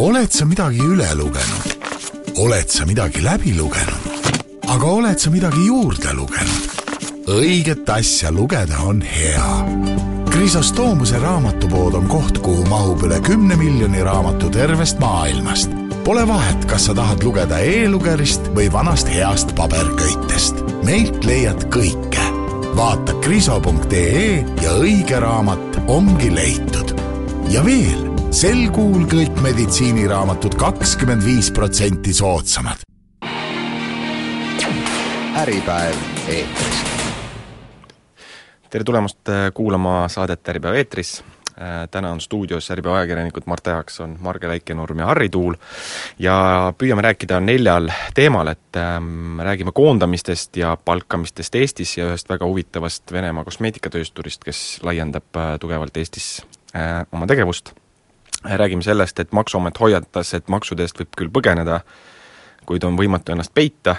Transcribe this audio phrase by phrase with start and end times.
[0.00, 1.66] oled sa midagi üle lugenud?
[2.40, 4.06] oled sa midagi läbi lugenud?
[4.72, 6.64] aga oled sa midagi juurde lugenud?
[7.28, 9.50] õiget asja lugeda on hea.
[10.30, 15.70] Krisostoomuse raamatupood on koht, kuhu mahub üle kümne miljoni raamatu tervest maailmast.
[16.06, 20.64] Pole vahet, kas sa tahad lugeda e-lugerist või vanast heast paberköitest.
[20.88, 22.24] meilt leiad kõike.
[22.74, 26.96] vaata kriso.ee ja õige raamat ongi leitud.
[27.52, 32.84] ja veel sel kuul kõik meditsiiniraamatud kakskümmend viis protsenti soodsamad.
[35.40, 35.96] äripäev
[36.28, 36.78] eetris.
[38.70, 41.24] tere tulemast äh, kuulama saadet Äripäev eetris.
[41.58, 45.54] Äh, täna on stuudios Äripäeva ajakirjanikud Mart Eakson, Marge Väikenurm ja Harri Tuul
[46.18, 52.46] ja püüame rääkida neljal teemal, et ähm, räägime koondamistest ja palkamistest Eestis ja ühest väga
[52.46, 57.74] huvitavast Venemaa kosmeetikatöösturist, kes laiendab äh, tugevalt Eestis äh, oma tegevust
[58.44, 61.80] räägime sellest, et Maksuamet hoiatas, et maksude eest võib küll põgeneda,
[62.66, 63.96] kuid on võimatu ennast peita,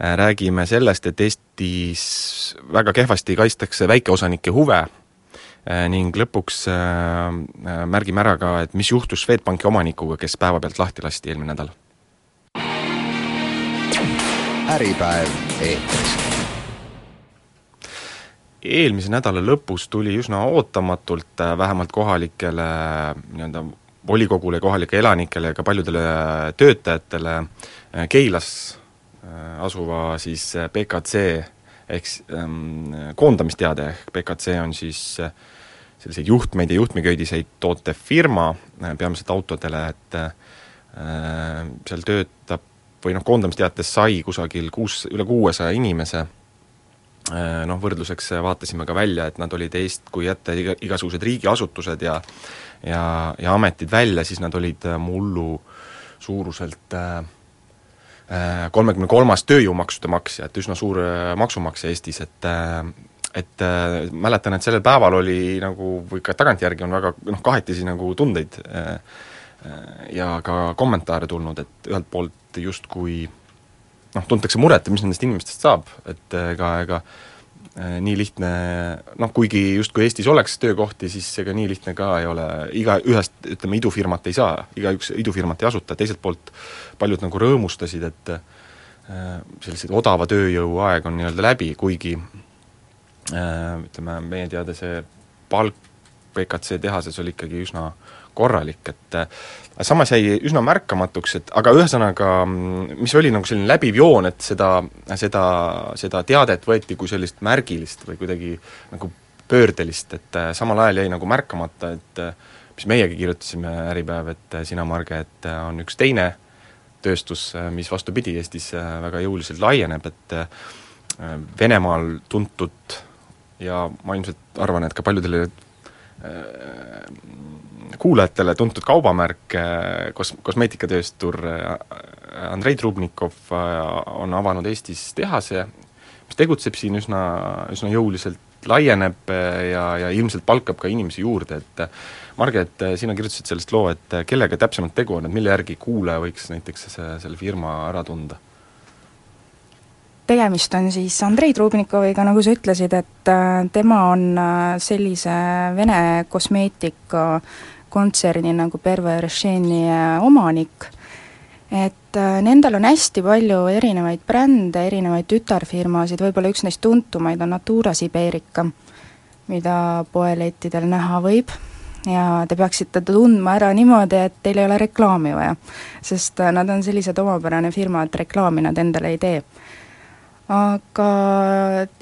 [0.00, 2.04] räägime sellest, et Eestis
[2.72, 4.80] väga kehvasti kaitstakse väikeosanike huve
[5.92, 11.34] ning lõpuks äh, märgime ära ka, et mis juhtus Swedbanki omanikuga, kes päevapealt lahti lasti
[11.34, 11.74] eelmine nädal.
[14.70, 15.28] äripäev
[15.60, 16.19] eetris
[18.62, 22.66] eelmise nädala lõpus tuli üsna ootamatult äh, vähemalt kohalikele
[23.32, 23.64] nii-öelda
[24.06, 26.02] volikogule, kohalikele elanikele ja ka paljudele
[26.56, 28.50] töötajatele äh, Keilas
[29.24, 31.24] äh, asuva siis PKC
[31.90, 35.18] ehk ähm, koondamisteade, ehk PKC on siis
[36.00, 38.54] selliseid juhtmeid ja juhtmeköidiseid tootev firma,
[38.98, 40.30] peamiselt autodele, et äh,
[41.88, 42.64] seal töötab
[43.04, 46.24] või noh, koondamisteates sai kusagil kuus, üle kuuesaja inimese
[47.30, 52.20] noh, võrdluseks vaatasime ka välja, et nad olid Eest-, kui jätta iga, igasugused riigiasutused ja
[52.86, 53.02] ja,
[53.38, 55.60] ja ametid välja, siis nad olid äh, mullu
[56.20, 57.22] suuruselt äh,
[58.70, 61.00] kolmekümne kolmas tööjõumaksude maksja, et üsna suur
[61.36, 62.46] maksumaksja Eestis, et
[63.34, 67.86] et äh, mäletan, et sellel päeval oli nagu, või ka tagantjärgi on väga noh, kahetisi
[67.86, 68.96] nagu tundeid äh,
[70.16, 73.22] ja ka kommentaare tulnud, et ühelt poolt justkui
[74.16, 78.50] noh, tuntakse muret, et mis nendest inimestest saab, et ega, ega äh, nii lihtne
[79.20, 82.46] noh, kuigi justkui Eestis oleks töökohti, siis ega nii lihtne ka ei ole,
[82.80, 86.52] iga, ühest ütleme, idufirmat ei saa, igaüks idufirmat ei asuta, teiselt poolt
[87.00, 94.20] paljud nagu rõõmustasid, et äh, sellised odava tööjõu aeg on nii-öelda läbi, kuigi äh, ütleme,
[94.26, 95.02] meie teada see
[95.50, 95.86] palk
[96.34, 97.90] PKC tehases oli ikkagi üsna
[98.34, 99.16] korralik, et
[99.86, 104.76] samas jäi üsna märkamatuks, et aga ühesõnaga, mis oli nagu selline läbiv joon, et seda,
[105.16, 105.44] seda,
[106.00, 108.54] seda teadet võeti kui sellist märgilist või kuidagi
[108.92, 109.10] nagu
[109.50, 112.34] pöördelist, et äh, samal ajal jäi nagu märkamata, et äh,
[112.76, 116.30] mis meiegi kirjutasime Äripäev, et äh, sina, Marge, et on üks teine
[117.02, 120.34] tööstus, mis vastupidi, Eestis väga jõuliselt laieneb, et
[121.60, 122.96] Venemaal tuntud
[123.60, 125.46] ja ma ilmselt arvan, et ka paljudele
[127.98, 129.56] kuulajatele tuntud kaubamärk,
[130.14, 131.38] kos-, kosmeetikatööstur
[132.50, 135.66] Andrei Trubnikov on avanud Eestis tehase,
[136.28, 137.20] mis tegutseb siin üsna,
[137.74, 141.86] üsna jõuliselt, laieneb ja, ja ilmselt palkab ka inimesi juurde, et
[142.40, 146.22] Marge, et sina kirjutasid sellest loo, et kellega täpsemalt tegu on, et mille järgi kuulaja
[146.22, 148.38] võiks näiteks see, selle firma ära tunda?
[150.30, 153.30] tegemist on siis Andrei Trubnikoviga, nagu sa ütlesid, et
[153.74, 154.38] tema on
[154.78, 155.32] sellise
[155.74, 157.24] Vene kosmeetika
[157.90, 159.84] kontserni nagu Perve Rešeni
[160.24, 160.88] omanik,
[161.70, 167.54] et äh, nendel on hästi palju erinevaid brände, erinevaid tütarfirmasid, võib-olla üks neist tuntumaid on
[167.54, 168.66] Natura Siberica,
[169.50, 169.74] mida
[170.12, 171.52] poelettidel näha võib
[172.06, 175.56] ja te peaksite tundma ära niimoodi, et teil ei ole reklaami vaja.
[176.02, 179.42] sest äh, nad on sellised omapärane firma, et reklaami nad endale ei tee
[180.50, 181.10] aga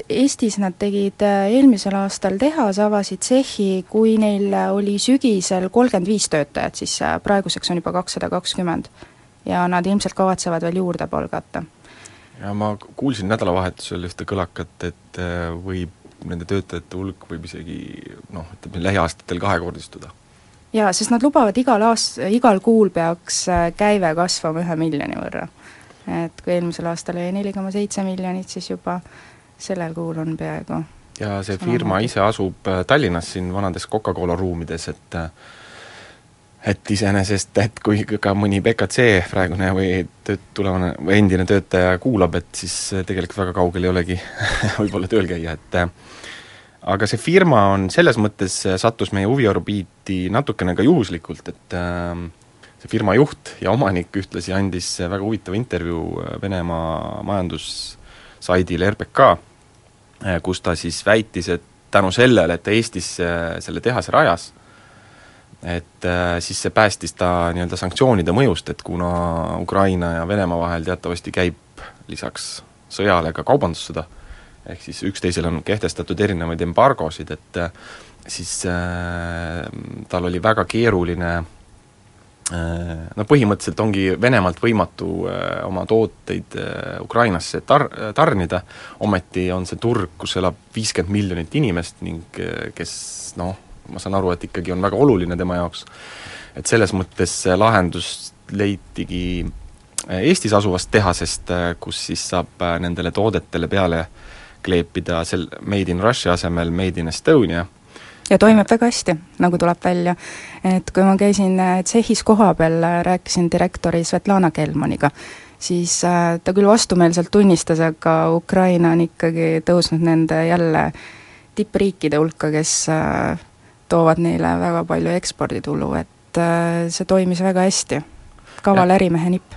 [0.09, 6.31] Eestis nad tegid äh, eelmisel aastal tehase, avasid tsehhi, kui neil oli sügisel kolmkümmend viis
[6.33, 8.89] töötajat, siis äh, praeguseks on juba kakssada kakskümmend.
[9.49, 11.63] ja nad ilmselt kavatsevad veel juurde palgata.
[12.41, 15.93] ja ma kuulsin nädalavahetusel ühte kõlakat, et äh, võib,
[16.25, 17.79] nende töötajate hulk võib isegi
[18.33, 20.09] noh, ütleme lähiaastatel kahekordistuda.
[20.73, 23.45] jaa, sest nad lubavad igal aast-, igal kuul peaks
[23.77, 25.49] käive kasvama ühe miljoni võrra
[26.25, 29.01] et kui eelmisel aastal oli neli koma seitse miljonit, siis juba
[29.59, 30.83] sellel kuul on peaaegu
[31.21, 35.31] ja see firma ise asub äh, Tallinnas siin vanades Coca-Cola ruumides, et äh,
[36.69, 39.91] et iseenesest, et kui ka mõni BKC praegune või
[40.27, 44.19] tööt-, tulevane või endine töötaja kuulab, et siis äh, tegelikult väga kaugel ei olegi
[44.81, 45.79] võib-olla tööl käia, et
[46.89, 52.27] aga see firma on selles mõttes, sattus meie huviorbiiti natukene ka juhuslikult, et äh,
[52.79, 59.27] see firma juht ja omanik ühtlasi andis väga huvitava intervjuu Venemaa majandussaidile RBK,
[60.43, 63.17] kus ta siis väitis, et tänu sellele, et ta Eestis
[63.65, 64.53] selle tehase rajas,
[65.63, 66.07] et
[66.45, 69.11] siis see päästis ta nii-öelda sanktsioonide mõjust, et kuna
[69.59, 72.61] Ukraina ja Venemaa vahel teatavasti käib lisaks
[72.93, 74.07] sõjale ka kaubandussõda,
[74.71, 77.63] ehk siis üksteisele on kehtestatud erinevaid embargosid, et
[78.29, 79.65] siis äh,
[80.09, 81.47] tal oli väga keeruline äh,
[82.49, 88.63] no põhimõtteliselt ongi Venemaalt võimatu äh, oma tooteid äh, Ukrainasse tar-, tarnida,
[89.05, 92.95] ometi on see turg, kus elab viiskümmend miljonit inimest ning äh, kes
[93.37, 93.53] noh,
[93.93, 95.85] ma saan aru, et ikkagi on väga oluline tema jaoks,
[96.57, 99.47] et selles mõttes lahendus leitigi
[100.09, 104.07] äh, Eestis asuvast tehasest, äh, kus siis saab äh, nendele toodetele peale
[104.65, 107.67] kleepida sel Made in Russia asemel Made in Estonia
[108.31, 110.15] ja toimib väga hästi, nagu tuleb välja.
[110.65, 115.11] et kui ma käisin tsehhis kohapeal, rääkisin direktori Svetlana Kelmaniga,
[115.59, 116.01] siis
[116.45, 120.91] ta küll vastumeelselt tunnistas, aga Ukraina on ikkagi tõusnud nende jälle
[121.55, 122.87] tippriikide hulka, kes
[123.89, 126.43] toovad neile väga palju eksporditulu, et
[126.93, 128.03] see toimis väga hästi.
[128.63, 129.55] kaval ärimehe nipp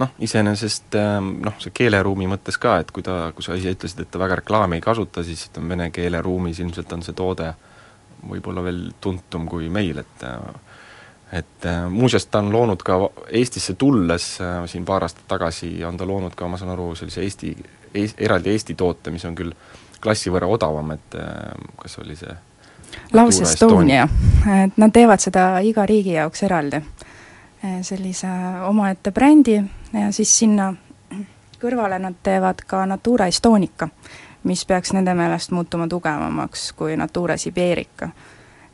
[0.00, 0.96] noh, iseenesest
[1.44, 4.40] noh, see keeleruumi mõttes ka, et kui ta, kui sa ise ütlesid, et ta väga
[4.40, 7.52] reklaami ei kasuta, siis ütleme, vene keeleruumis ilmselt on see toode
[8.28, 10.26] võib-olla veel tuntum kui meil, et
[11.32, 12.96] et muuseas, ta on loonud ka
[13.38, 14.24] Eestisse tulles,
[14.66, 17.52] siin paar aastat tagasi, on ta loonud ka, ma saan aru, sellise Eesti,
[18.18, 19.54] eraldi Eesti toote, mis on küll
[20.02, 21.18] klassi võrra odavam, et
[21.78, 22.34] kas oli see
[23.12, 24.08] Laus Estonia,
[24.64, 26.80] et nad teevad seda iga riigi jaoks eraldi.
[27.86, 28.28] Sellise
[28.66, 29.54] omaette brändi
[29.92, 30.70] ja siis sinna
[31.60, 33.88] kõrvale nad teevad ka Natura Estonica,
[34.44, 38.10] mis peaks nende meelest muutuma tugevamaks kui Natura Siberica.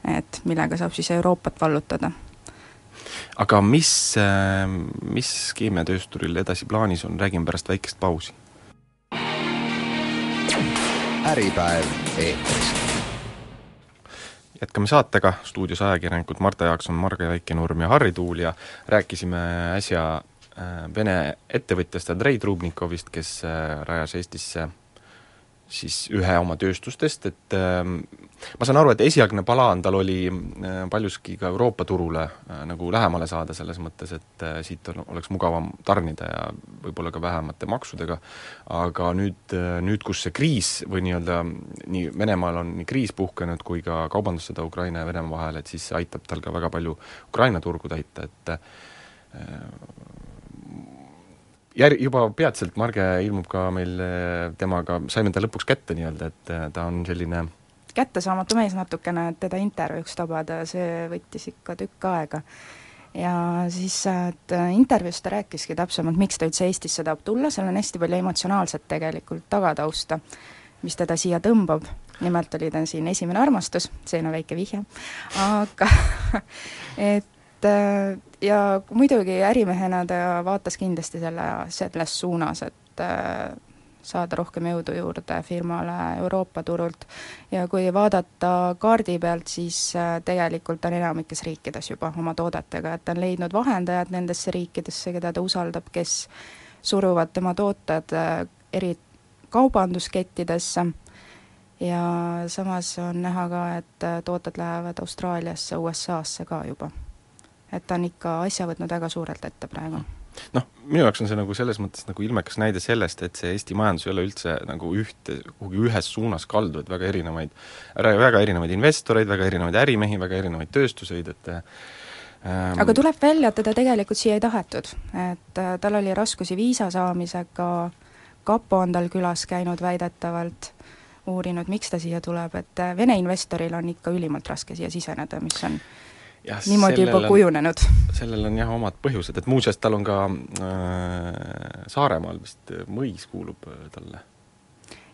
[0.06, 2.10] et millega saab siis Euroopat vallutada.
[3.36, 4.14] aga mis,
[5.02, 8.34] mis keemiatöösturil edasi plaanis on, räägime pärast väikest pausi.
[11.26, 11.84] äripäev
[12.18, 12.86] eetris
[14.60, 18.54] jätkame saatega, stuudios ajakirjanikud Marta Jaakson, Marge Väikenurm ja Harri Tuul ja
[18.88, 19.36] rääkisime
[19.76, 20.22] äsja
[20.96, 23.42] Vene ettevõtjast Andrei Trubnikovist, kes
[23.84, 24.68] rajas Eestisse
[25.68, 27.82] siis ühe oma tööstustest, et äh,
[28.58, 32.90] ma saan aru, et esialgne plaan tal oli äh, paljuski ka Euroopa turule äh, nagu
[32.92, 36.42] lähemale saada, selles mõttes, et äh, siit on, oleks mugavam tarnida ja
[36.84, 38.18] võib-olla ka vähemate maksudega,
[38.78, 41.40] aga nüüd nüüd kus see kriis või nii-öelda
[41.92, 45.88] nii Venemaal on nii kriis puhkenud kui ka kaubandussõda Ukraina ja Venemaa vahel, et siis
[45.90, 46.96] see aitab tal ka väga palju
[47.30, 48.54] Ukraina turgu täita, et
[51.76, 54.00] jär-, juba peatselt Marge ilmub ka meil
[54.58, 57.46] temaga, saime ta lõpuks kätte nii-öelda, et ta on selline
[57.96, 62.42] kättesaamatu mees natukene, et teda intervjuuks tabada, see võttis ikka tükk aega.
[63.16, 63.34] ja
[63.72, 68.00] siis, et intervjuus ta rääkiski täpsemalt, miks ta üldse Eestisse tahab tulla, seal on hästi
[68.02, 70.18] palju emotsionaalset tegelikult tagatausta,
[70.82, 71.86] mis teda siia tõmbab,
[72.20, 74.82] nimelt oli ta siin esimene armastus, selline väike vihje,
[75.46, 75.88] aga
[77.14, 77.70] et
[78.40, 83.02] ja muidugi ärimehena ta vaatas kindlasti selle, selles suunas, et
[84.06, 87.06] saada rohkem jõudu juurde firmale Euroopa turult.
[87.50, 89.78] Ja kui vaadata kaardi pealt, siis
[90.24, 95.32] tegelikult on enamikes riikides juba oma toodetega, et ta on leidnud vahendajad nendesse riikidesse, keda
[95.32, 96.28] ta usaldab, kes
[96.82, 98.14] suruvad tema tooted
[98.72, 98.94] eri
[99.50, 100.86] kaubanduskettidesse.
[101.80, 102.04] Ja
[102.48, 106.90] samas on näha ka, et tooted lähevad Austraaliasse, USA-sse ka juba
[107.76, 110.00] et ta on ikka asja võtnud väga suurelt ette praegu.
[110.52, 113.76] noh, minu jaoks on see nagu selles mõttes nagu ilmekas näide sellest, et see Eesti
[113.78, 117.54] majandus ei ole üldse nagu ühte, kuhugi ühes suunas kaldu, et väga erinevaid,
[117.96, 123.60] väga erinevaid investoreid, väga erinevaid ärimehi, väga erinevaid tööstuseid, et ähm, aga tuleb välja, et
[123.62, 124.92] teda tegelikult siia ei tahetud,
[125.30, 127.70] et äh, tal oli raskusi viisa saamisega,
[128.46, 130.72] kapo on tal külas käinud väidetavalt,
[131.26, 135.40] uurinud, miks ta siia tuleb, et äh, Vene investoril on ikka ülimalt raske siia siseneda,
[135.42, 135.80] mis on
[136.46, 137.82] jah, niimoodi juba on, kujunenud.
[138.14, 143.68] sellel on jah, omad põhjused, et muuseas tal on ka äh, Saaremaal vist mõis kuulub
[143.70, 144.22] äh, talle?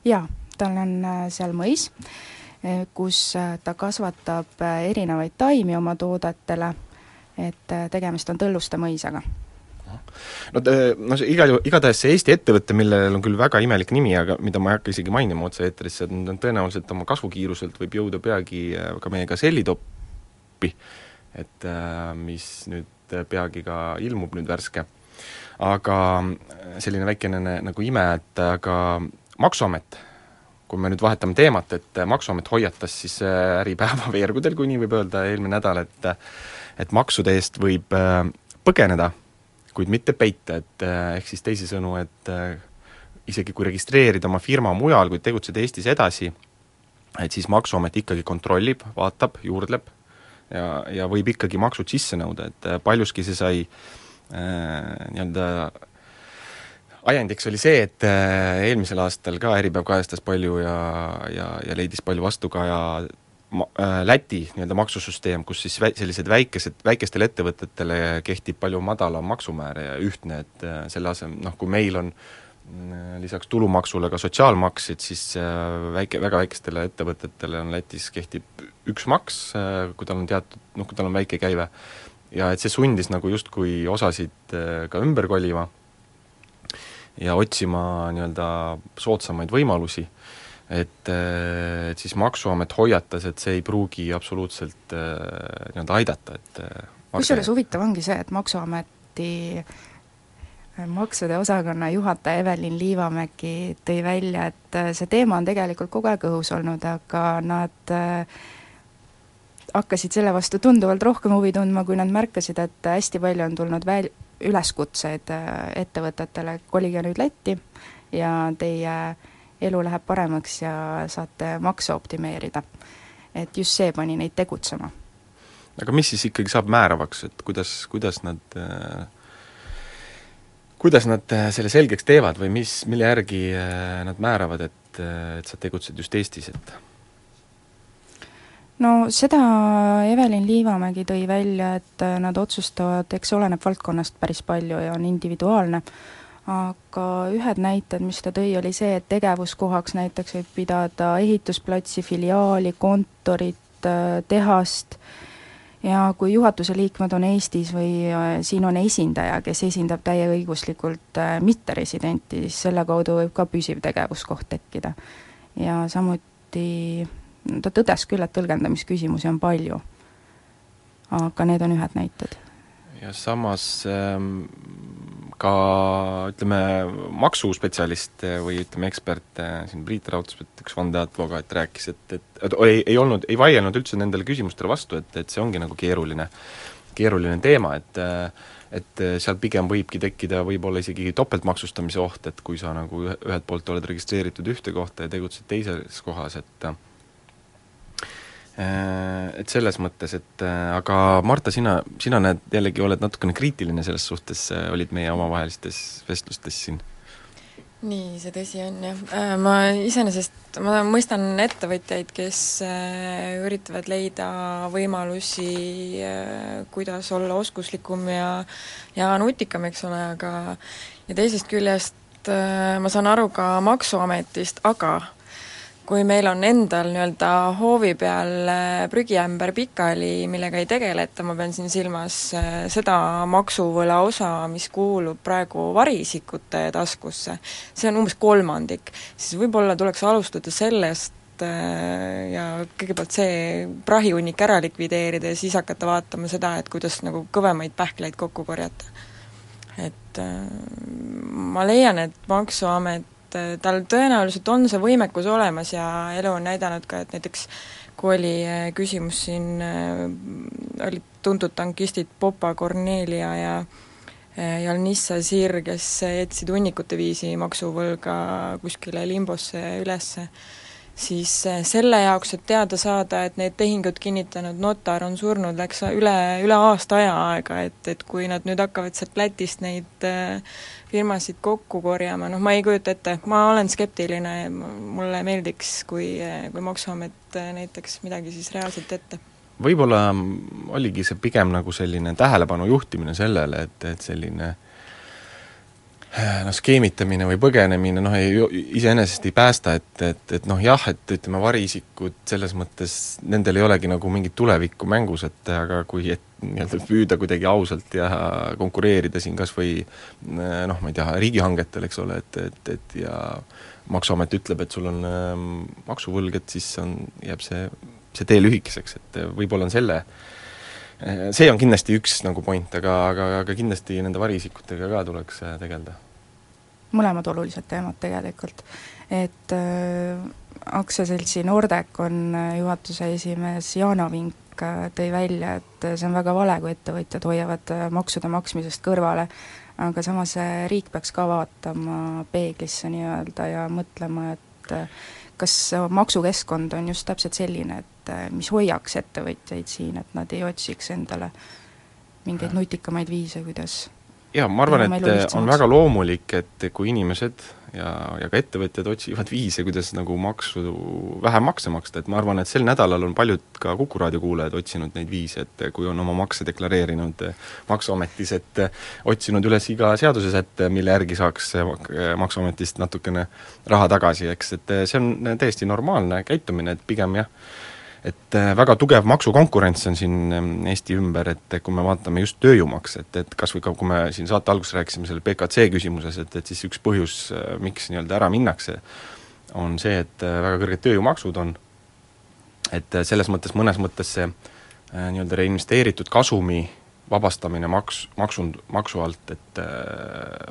[0.05, 0.25] jaa,
[0.59, 1.89] tal on äh, seal mõis,
[2.65, 3.25] äh, kus
[3.65, 6.75] ta kasvatab erinevaid taimi oma toodetele,
[7.41, 9.23] et tegemist on Tõlluste mõisaga
[10.53, 14.15] no noh, see igal juhul, igatahes see Eesti ettevõte, millel on küll väga imelik nimi,
[14.17, 18.21] aga mida ma ei hakka isegi mainima otse-eetrisse, et nad tõenäoliselt oma kasvukiiruselt võib jõuda
[18.25, 18.62] peagi
[19.03, 20.73] ka meie gasellitoppi,
[21.39, 22.89] et äh, mis nüüd
[23.29, 24.87] peagi ka ilmub nüüd värske.
[25.62, 25.97] aga
[26.83, 28.77] selline väikene nagu ime, et aga
[29.43, 29.99] Maksuamet,
[30.69, 35.27] kui me nüüd vahetame teemat, et Maksuamet hoiatas siis Äripäeva veergudel, kui nii võib öelda,
[35.29, 36.12] eelmine nädal, et
[36.81, 38.25] et maksude eest võib äh,
[38.65, 39.11] põgeneda,
[39.77, 42.31] kuid mitte peita, et ehk siis teisisõnu, et
[43.29, 46.29] isegi kui registreerida oma firma mujal, kuid tegutseda Eestis edasi,
[47.21, 49.89] et siis Maksuamet ikkagi kontrollib, vaatab, juurdleb
[50.52, 55.49] ja, ja võib ikkagi maksud sisse nõuda, et paljuski see sai äh, nii-öelda
[57.09, 60.76] ajendiks oli see, et äh, eelmisel aastal ka Äripäev kajastas palju ja,
[61.35, 62.78] ja, ja leidis palju vastukaja
[63.50, 69.26] ma-, äh, Läti nii-öelda maksusüsteem, kus siis vä-, sellised väikesed, väikestele ettevõtetele kehtib palju madalam
[69.32, 72.12] maksumäär ja ühtne, et äh, selle asemel, noh kui meil on
[73.23, 75.35] lisaks tulumaksule ka sotsiaalmaks, et siis
[75.95, 79.42] väike, väga väikestele ettevõtetele on Lätis kehtib üks maks,
[79.99, 81.69] kui tal on teatud, noh kui tal on väike käive,
[82.33, 84.54] ja et see sundis nagu justkui osasid
[84.88, 85.66] ka ümber kolima
[87.21, 88.49] ja otsima nii-öelda
[88.99, 90.07] soodsamaid võimalusi,
[90.73, 96.64] et, et siis Maksuamet hoiatas, et see ei pruugi absoluutselt nii-öelda aidata, et
[97.12, 99.33] kusjuures huvitav ongi see, et Maksuameti
[100.87, 106.52] maksude osakonna juhataja Evelin Liivamägi tõi välja, et see teema on tegelikult kogu aeg õhus
[106.57, 107.93] olnud, aga nad
[109.75, 113.87] hakkasid selle vastu tunduvalt rohkem huvi tundma, kui nad märkasid, et hästi palju on tulnud
[113.88, 114.11] väl-,
[114.49, 117.57] üleskutseid äh, ettevõtetele, kolige nüüd Lätti
[118.12, 118.97] ja teie
[119.62, 120.75] elu läheb paremaks ja
[121.09, 122.62] saate makse optimeerida.
[123.35, 124.91] et just see pani neid tegutsema.
[125.83, 129.07] aga mis siis ikkagi saab määravaks, et kuidas, kuidas nad äh,
[130.83, 133.45] kuidas nad äh, selle selgeks teevad või mis, mille järgi
[134.07, 135.03] nad määravad, et,
[135.39, 136.75] et sa tegutsed just Eestis, et?
[138.83, 139.39] No seda
[140.11, 145.05] Evelin Liivamägi tõi välja, et äh, nad otsustavad, eks oleneb valdkonnast päris palju ja on
[145.07, 145.83] individuaalne,
[146.51, 152.75] aga ühed näited, mis ta tõi, oli see, et tegevuskohaks näiteks võib pidada ehitusplatsi, filiaali,
[152.79, 154.99] kontorit, äh, tehast,
[155.83, 162.45] ja kui juhatuse liikmed on Eestis või äh, siin on esindaja, kes esindab täieõiguslikult mitteresidenti,
[162.47, 164.95] siis selle kaudu võib ka püsiv tegevuskoht tekkida.
[165.57, 167.09] ja samuti
[167.62, 169.81] ta tõdes küll, et tõlgendamisküsimusi on palju.
[171.12, 172.37] aga need on ühed näited.
[173.03, 174.45] ja samas ähm,
[175.42, 175.52] ka
[176.30, 176.61] ütleme,
[177.25, 182.99] maksuspetsialist või ütleme, ekspert, siin Priit Raudsepp, üks vandeadvokaat rääkis, et, et, et ei, ei
[183.00, 186.28] olnud, ei vaielnud üldse nendele küsimustele vastu, et, et see ongi nagu keeruline,
[186.99, 188.04] keeruline teema, et
[188.72, 193.68] et seal pigem võibki tekkida võib-olla isegi topeltmaksustamise oht, et kui sa nagu ühelt poolt
[193.68, 196.70] oled registreeritud ühte kohta ja tegutsed teises kohas, et
[198.52, 199.12] Äh,
[199.42, 200.96] et selles mõttes, et äh, aga
[201.26, 206.64] Marta, sina, sina näed, jällegi oled natukene kriitiline selles suhtes, äh, olid meie omavahelistes vestlustes
[206.66, 206.80] siin?
[207.82, 208.99] nii see tõsi on, jah.
[209.42, 212.61] Ma iseenesest, ma mõistan ettevõtjaid, kes
[213.42, 214.28] üritavad leida
[214.70, 215.49] võimalusi,
[216.70, 218.28] kuidas olla oskuslikum ja
[218.94, 220.30] ja nutikam, eks ole, aga
[221.08, 225.00] ja teisest küljest ma saan aru ka Maksuametist, aga
[225.92, 231.52] kui meil on endal nii-öelda hoovi peal äh, prügiämber pikali, millega ei tegeleta, ma pean
[231.52, 232.94] siin silmas äh, seda
[233.28, 237.37] maksuvõla osa, mis kuulub praegu variisikute taskusse,
[237.76, 243.37] see on umbes kolmandik, siis võib-olla tuleks alustada sellest äh, ja kõigepealt see
[243.84, 248.88] prahihunnik ära likvideerida ja siis hakata vaatama seda, et kuidas nagu kõvemaid pähkleid kokku korjata.
[249.76, 250.25] et
[251.52, 255.87] ma leian, et Maksuamet et äh, tal tõenäoliselt on see võimekus olemas ja
[256.19, 257.47] elu on näidanud ka, et näiteks
[257.97, 260.05] kui oli äh, küsimus siin, äh,
[260.87, 263.55] olid tuntud tankistid Popa Kornelia ja
[264.33, 268.15] ja Nissa Sir, kes jätsid hunnikute viisi maksuvõlga
[268.62, 270.25] kuskile limbosse ülesse,
[270.94, 271.32] siis
[271.62, 276.58] selle jaoks, et teada saada, et need tehingud kinnitanud notar on surnud, läks üle, üle
[276.68, 280.06] aasta aja aega, et, et kui nad nüüd hakkavad sealt Lätist neid
[280.92, 286.14] firmasid kokku korjama, noh ma ei kujuta ette, ma olen skeptiline mulle meeldiks, kui,
[286.52, 289.20] kui Maksuamet näitaks midagi siis reaalselt ette.
[289.62, 290.08] Võib-olla
[290.75, 294.72] oligi see pigem nagu selline tähelepanu juhtimine sellele, et, et selline äh,
[296.12, 298.35] noh, skeemitamine või põgenemine noh, ei,
[298.76, 303.64] iseenesest ei päästa, et, et, et noh jah, et ütleme, variisikud selles mõttes, nendel ei
[303.64, 308.09] olegi nagu mingit tulevikku mängus, et aga kui et nii-öelda püüda kuidagi ausalt ja
[308.59, 309.78] konkureerida siin kas või
[310.26, 313.16] noh, ma ei tea, riigihangetel, eks ole, et, et, et ja
[313.92, 315.33] Maksuamet ütleb, et sul on äh,
[315.88, 317.64] maksuvõlg, et siis on, jääb see,
[318.14, 320.02] see tee lühikeseks, et võib-olla on selle
[321.35, 325.59] see on kindlasti üks nagu point, aga, aga, aga kindlasti nende variisikutega ka tuleks äh,
[325.62, 325.97] tegeleda
[326.92, 328.64] mõlemad olulised teemad tegelikult.
[329.11, 330.21] et äh,
[330.66, 336.35] aktsiaseltsi Nordec on äh, juhatuse esimees Jaana Vink äh, tõi välja, et see on väga
[336.37, 339.26] vale, kui ettevõtjad hoiavad äh, maksude maksmisest kõrvale,
[339.82, 340.37] aga samas
[340.71, 344.75] riik peaks ka vaatama peeglisse nii-öelda ja mõtlema, et
[345.40, 345.54] kas
[345.90, 347.91] maksukeskkond on just täpselt selline, et
[348.30, 351.30] mis hoiaks ettevõtjaid siin, et nad ei otsiks endale
[352.26, 353.85] mingeid nutikamaid viise, kuidas
[354.35, 357.44] jaa, ma arvan, et on väga loomulik, et kui inimesed
[357.76, 357.88] ja,
[358.21, 360.62] ja ka ettevõtjad otsivad viise, kuidas nagu maksu,
[361.23, 364.56] vähem makse maksta, et ma arvan, et sel nädalal on paljud ka Kuku raadio kuulajad
[364.59, 367.26] otsinud neid viise, et kui on oma makse deklareerinud
[367.68, 368.62] Maksuametis, et
[369.09, 371.52] otsinud üles iga seadusesätte, mille järgi saaks
[372.21, 373.26] Maksuametist natukene
[373.73, 377.30] raha tagasi, eks, et see on täiesti normaalne käitumine, et pigem jah,
[378.04, 382.40] et äh, väga tugev maksukonkurents on siin ähm, Eesti ümber, et kui me vaatame just
[382.42, 386.18] tööjõumakse, et, et kas või ka, kui me siin saate alguses rääkisime selle BKC küsimuses,
[386.23, 388.80] et, et siis üks põhjus, äh, miks nii-öelda ära minnakse,
[389.59, 391.56] on see, et äh, väga kõrged tööjõumaksud on,
[392.73, 394.30] et selles mõttes, mõnes mõttes see
[394.92, 396.66] nii-öelda reinvesteeritud kasumi
[397.12, 399.66] vabastamine maks, maksu, maksu alt, et äh,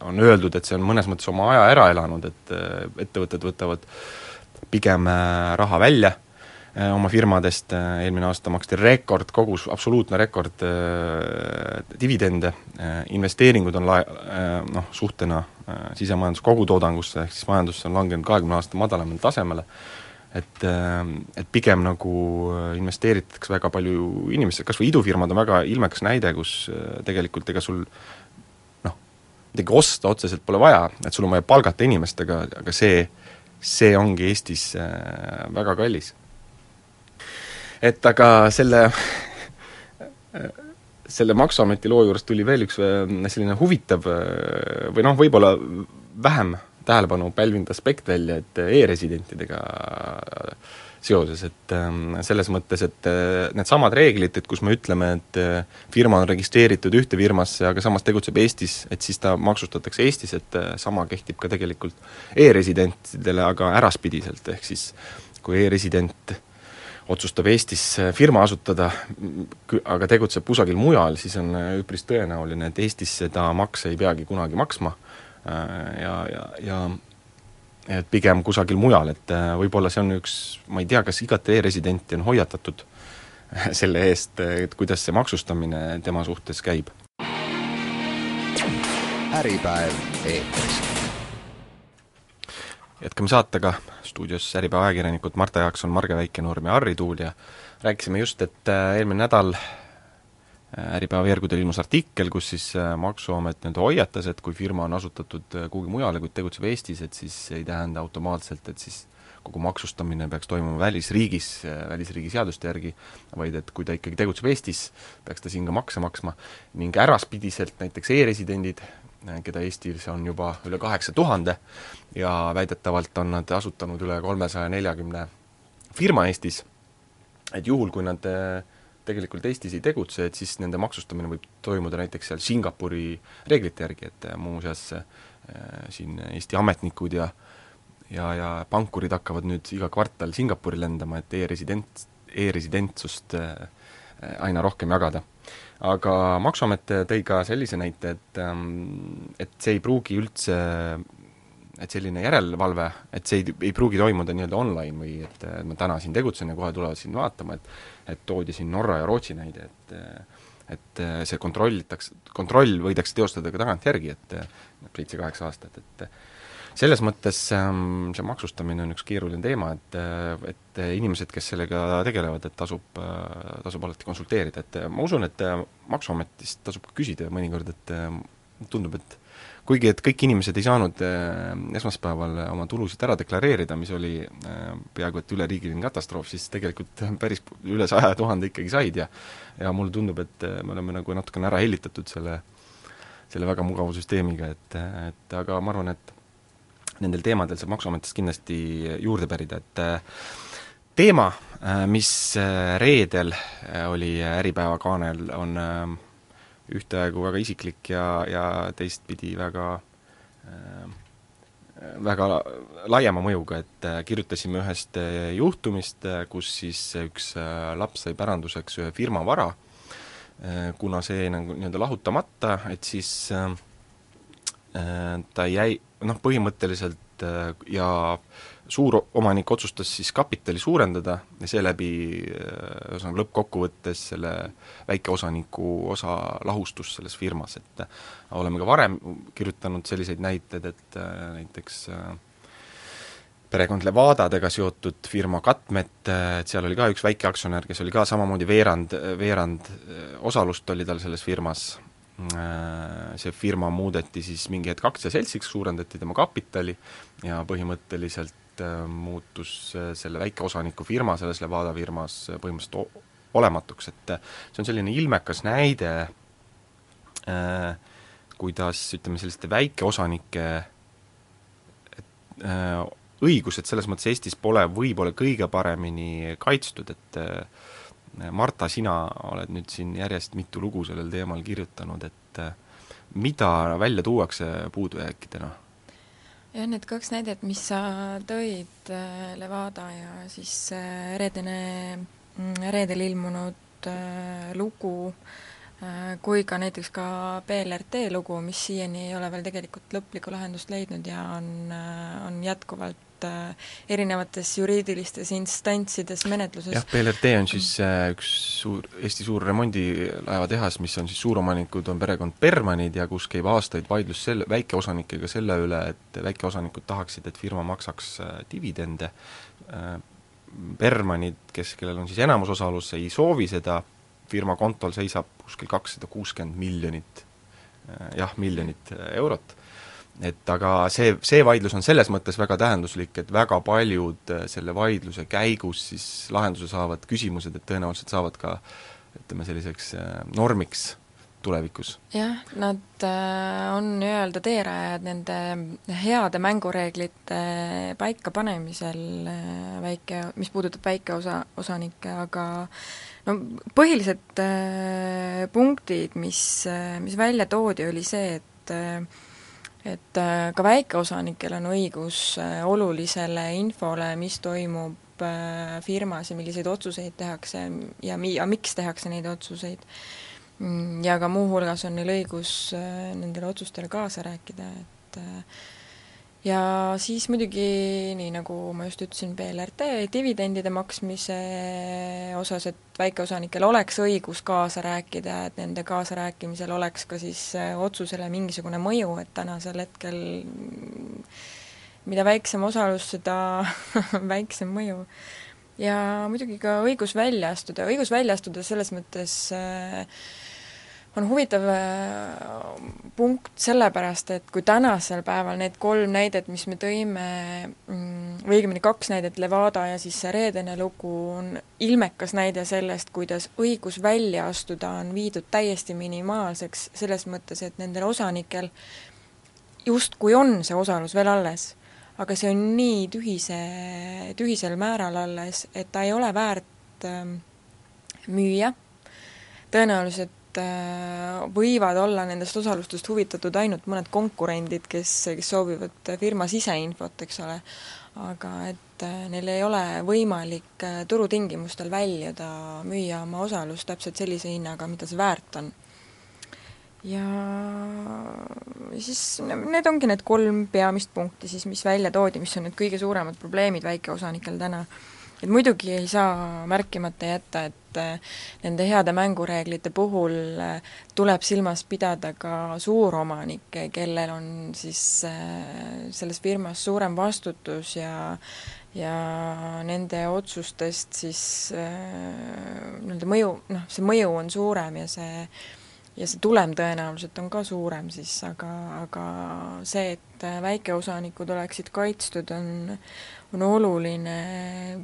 [0.08, 3.88] on öeldud, et see on mõnes mõttes oma aja ära elanud, et äh, ettevõtted võtavad
[4.74, 6.14] pigem äh, raha välja.
[6.16, 6.31] äh,,
[6.72, 12.54] oma firmadest, äh, eelmine aasta maksti rekordkogus, absoluutne rekord äh, dividende,
[13.12, 14.04] investeeringud on la-,
[14.72, 15.42] noh, suhtena
[15.96, 19.66] sisemajandus kogutoodangusse, ehk siis majandusse on langenud kahekümne aasta madalamale tasemele,
[20.36, 22.14] et, et pigem nagu
[22.80, 26.56] investeeritakse väga palju inimestesse, kas või idufirmad on väga ilmekas näide, kus
[27.08, 27.84] tegelikult ega sul
[28.88, 28.98] noh,
[29.54, 33.06] midagi osta otseselt pole vaja, et sul on vaja palgata inimest, aga, aga see,
[33.60, 34.72] see ongi Eestis
[35.54, 36.16] väga kallis
[37.82, 38.88] et aga selle
[41.12, 45.56] selle Maksuameti loo juures tuli veel üks äh, selline huvitav äh, või noh, võib-olla
[46.24, 46.56] vähem
[46.88, 49.60] tähelepanu pälvinud aspekt välja, et e-residentidega
[51.02, 55.40] seoses, et ähm, selles mõttes, et äh, needsamad reeglid, et kus me ütleme, et
[55.94, 60.62] firma on registreeritud ühte firmasse, aga samas tegutseb Eestis, et siis ta maksustatakse Eestis, et
[60.82, 61.98] sama kehtib ka tegelikult
[62.38, 64.92] e-residentidele, aga äraspidiselt, ehk siis
[65.42, 66.36] kui e-resident
[67.12, 68.90] otsustab Eestis äh, firma asutada,
[69.84, 74.26] aga tegutseb kusagil mujal, siis on äh, üpris tõenäoline, et Eestis seda makse ei peagi
[74.30, 75.56] kunagi maksma äh,
[76.02, 76.82] ja, ja, ja
[77.92, 80.36] et pigem kusagil mujal, et võib-olla see on üks,
[80.70, 82.86] ma ei tea, kas igat e-residenti on hoiatatud
[83.80, 86.94] selle eest, et kuidas see maksustamine tema suhtes käib.
[89.42, 89.94] äripäev
[90.28, 90.91] eetris
[93.02, 97.32] jätkame saatega, stuudios Äripäeva ajakirjanikud Marta Jaakson, Marge Väikenurm ja Harri Tuul ja
[97.84, 103.64] rääkisime just, et äh, eelmine nädal äh, Äripäeva veergudel ilmus artikkel, kus siis äh, Maksuamet
[103.64, 107.66] nii-öelda hoiatas, et kui firma on asutatud kuhugi mujale, kuid tegutseb Eestis, et siis ei
[107.66, 109.08] tähenda automaatselt, et siis
[109.44, 112.94] kogu maksustamine peaks toimuma välisriigis, välisriigi seaduste järgi,
[113.38, 114.92] vaid et kui ta ikkagi tegutseb Eestis,
[115.26, 116.36] peaks ta siin ka makse maksma.
[116.78, 118.86] Ning äraspidiselt näiteks e-residendid,
[119.46, 121.58] keda Eestis on juba üle kaheksa tuhande
[122.16, 125.28] ja väidetavalt on nad asutanud üle kolmesaja neljakümne
[125.94, 126.62] firma Eestis,
[127.54, 128.64] et juhul, kui nad eh,
[129.06, 133.14] tegelikult Eestis ei tegutse, et siis nende maksustamine võib toimuda näiteks seal Singapuri
[133.52, 134.92] reeglite järgi, et eh, muuseas
[135.92, 137.26] siin Eesti ametnikud ja
[138.12, 143.36] ja, ja pankurid hakkavad nüüd iga kvartal Singapuri lendama, et e-resident, e-residentsust
[144.46, 145.24] aina rohkem jagada
[145.88, 150.58] aga Maksuamet tõi ka sellise näite, et ähm, et see ei pruugi üldse
[151.82, 155.98] et selline järelevalve, et see ei, ei pruugi toimuda nii-öelda online või et ma täna
[156.04, 159.70] siin tegutsen ja kohe tulevad sind vaatama, et et toodi siin Norra ja Rootsi näide,
[159.70, 159.96] et
[160.72, 164.36] et see kontrollitakse, kontroll võidakse teostada ka tagantjärgi, et
[164.96, 166.06] seitse-kaheksa aastat, et
[166.78, 169.98] selles mõttes ähm, see maksustamine on üks keeruline teema, et,
[170.52, 173.02] et inimesed, kes sellega tegelevad, et tasub,
[173.66, 175.48] tasub alati konsulteerida, et ma usun, et
[175.92, 177.96] Maksuametist tasub ka küsida mõnikord, et
[178.70, 179.18] tundub, et
[179.68, 184.62] kuigi et kõik inimesed ei saanud äh, esmaspäeval oma tulusid ära deklareerida, mis oli äh,
[184.96, 189.08] peaaegu et üleriigiline katastroof, siis tegelikult päris üle saja tuhande ikkagi said ja
[189.60, 192.40] ja mulle tundub, et me oleme nagu natukene ära hellitatud selle,
[193.30, 194.80] selle väga mugava süsteemiga, et,
[195.12, 196.16] et aga ma arvan, et
[197.02, 198.58] nendel teemadel saab Maksuametist kindlasti
[199.02, 200.24] juurde pärida, et äh,
[200.98, 201.28] teema,
[201.62, 203.34] äh, mis äh, reedel
[203.90, 205.58] oli Äripäeva kaanel, on
[206.72, 208.44] ühtaegu väga isiklik ja, ja
[208.76, 209.74] teistpidi väga
[212.02, 212.26] väga
[212.92, 214.98] laiema mõjuga, et kirjutasime ühest
[215.34, 217.32] juhtumist, kus siis üks
[217.80, 219.48] laps sai päranduseks ühe firma vara,
[220.78, 223.10] kuna see jäi nagu nii-öelda lahutamata, et siis
[224.72, 227.26] ta jäi, noh, põhimõtteliselt
[227.70, 227.88] ja
[228.72, 231.90] suuromanik otsustas siis kapitali suurendada ja seeläbi
[232.24, 234.32] ühesõnaga lõppkokkuvõttes selle
[234.88, 236.16] väikeosaniku osa
[236.48, 237.86] lahustus selles firmas, et
[238.40, 238.98] oleme ka varem
[239.36, 241.00] kirjutanud selliseid näiteid, et
[241.36, 242.12] näiteks äh,
[243.52, 248.06] perekond Levadadega seotud firma Katmet, et seal oli ka üks väike aktsionär, kes oli ka
[248.08, 249.68] samamoodi veerand, veerand
[250.32, 251.74] osalust oli tal selles firmas,
[253.22, 256.76] see firma muudeti siis mingi hetk aktsiaseltsiks, suurendati tema kapitali
[257.26, 264.16] ja põhimõtteliselt äh, muutus äh, selle väikeosaniku firma selles Levada firmas äh, põhimõtteliselt olematuks, et
[264.52, 266.10] see on selline ilmekas näide,
[268.36, 270.48] kuidas ütleme, selliste väikeosanike
[273.22, 277.70] õigused selles mõttes Eestis pole võib-olla kõige paremini kaitstud, et äh,
[278.32, 282.54] Marta, sina oled nüüd siin järjest mitu lugu sellel teemal kirjutanud, et äh,
[283.16, 285.52] mida välja tuuakse puudujääkidena?
[286.54, 287.80] jah, need kaks näidet, mis sa
[288.28, 290.74] tõid, äh, Levada ja siis
[291.22, 291.62] reedene,
[292.38, 293.68] mm, reedel ilmunud
[294.54, 295.14] lugu,
[296.22, 297.06] kui ka näiteks ka
[297.48, 301.48] BLRT lugu, mis siiani ei ole veel tegelikult lõplikku lahendust leidnud ja on,
[302.28, 303.11] on jätkuvalt äh,
[303.92, 308.32] erinevates juriidilistes instantsides menetluses jah, BLRT on siis äh, üks
[308.62, 313.90] suur, Eesti suur remondilaevatehas, mis on siis suuromanikud, on perekond Bermanid ja kus käib aastaid
[313.90, 319.12] vaidlus selle, väikeosanikega selle üle, et väikeosanikud tahaksid, et firma maksaks äh, dividende,
[320.52, 323.78] Bermanid, kes, kellel on siis enamusosalus, ei soovi seda,
[324.28, 327.22] firma kontol seisab kuskil kakssada kuuskümmend miljonit,
[328.20, 329.56] jah, miljonit eurot
[330.22, 334.76] et aga see, see vaidlus on selles mõttes väga tähenduslik, et väga paljud äh, selle
[334.78, 338.58] vaidluse käigus siis lahenduse saavad küsimused, et tõenäoliselt saavad ka
[339.18, 340.92] ütleme, selliseks äh, normiks
[341.42, 341.96] tulevikus.
[342.14, 345.40] jah, nad äh, on nii-öelda teerajajad nende
[346.04, 347.42] heade mängureeglite
[347.98, 349.02] paikapanemisel
[349.82, 352.46] väike, mis puudutab väikeosa, osanikke, aga
[353.26, 353.38] no
[353.74, 354.46] põhilised
[355.58, 356.46] punktid, mis,
[357.02, 358.78] mis välja toodi, oli see, et
[359.86, 366.70] et äh, ka väikeosanikel on õigus äh, olulisele infole, mis toimub äh, firmas ja milliseid
[366.70, 367.66] otsuseid tehakse
[368.06, 369.82] ja mi-, ja miks tehakse neid otsuseid.
[370.62, 375.22] Mm, ja ka muuhulgas on neil õigus nendele otsustele kaasa rääkida, et
[376.46, 376.62] ja
[377.02, 377.66] siis muidugi,
[378.18, 381.38] nii nagu ma just ütlesin, BLRT dividendide maksmise
[382.40, 388.30] osas, et väikeosanikel oleks õigus kaasa rääkida, et nende kaasarääkimisel oleks ka siis äh, otsusele
[388.34, 390.22] mingisugune mõju, et tänasel hetkel
[392.10, 393.36] mida väiksem osalus, seda
[394.34, 395.04] väiksem mõju.
[395.82, 395.98] ja
[396.30, 400.08] muidugi ka õigus välja astuda, õigus välja astuda selles mõttes äh,
[401.16, 402.82] on huvitav äh,
[403.16, 407.26] punkt sellepärast, et kui tänasel päeval need kolm näidet, mis me tõime,
[407.68, 411.52] mm, või õigemini kaks näidet, Levada ja siis see reedene lugu, on
[411.84, 418.08] ilmekas näide sellest, kuidas õigus välja astuda on viidud täiesti minimaalseks, selles mõttes, et nendel
[418.08, 418.72] osanikel
[419.86, 421.74] justkui on see osalus veel alles,
[422.22, 423.62] aga see on nii tühise,
[424.40, 427.42] tühisel määral alles, et ta ei ole väärt ähm,
[428.32, 428.72] müüa,
[429.72, 430.41] tõenäoliselt
[431.56, 437.60] võivad olla nendest osalustest huvitatud ainult mõned konkurendid, kes, kes soovivad firma siseinfot, eks ole,
[438.28, 442.50] aga et äh, neil ei ole võimalik äh, turutingimustel väljuda,
[442.88, 445.72] müüa oma osalust täpselt sellise hinnaga, mida see väärt on.
[447.04, 447.24] ja
[449.02, 453.00] siis need ongi need kolm peamist punkti siis, mis välja toodi, mis on need kõige
[453.02, 454.84] suuremad probleemid väikeosanikel täna
[455.42, 461.84] et muidugi ei saa märkimata jätta, et äh, nende heade mängureeglite puhul äh, tuleb silmas
[461.90, 468.38] pidada ka suuromanikke, kellel on siis äh, selles firmas suurem vastutus ja
[468.92, 469.12] ja
[469.88, 475.46] nende otsustest siis nii-öelda mõju, noh, see mõju on suurem ja see
[476.20, 478.72] ja see tulem tõenäoliselt on ka suurem siis, aga,
[479.06, 479.26] aga
[479.88, 482.98] see, et väikeosanikud oleksid kaitstud, on,
[483.54, 484.38] on oluline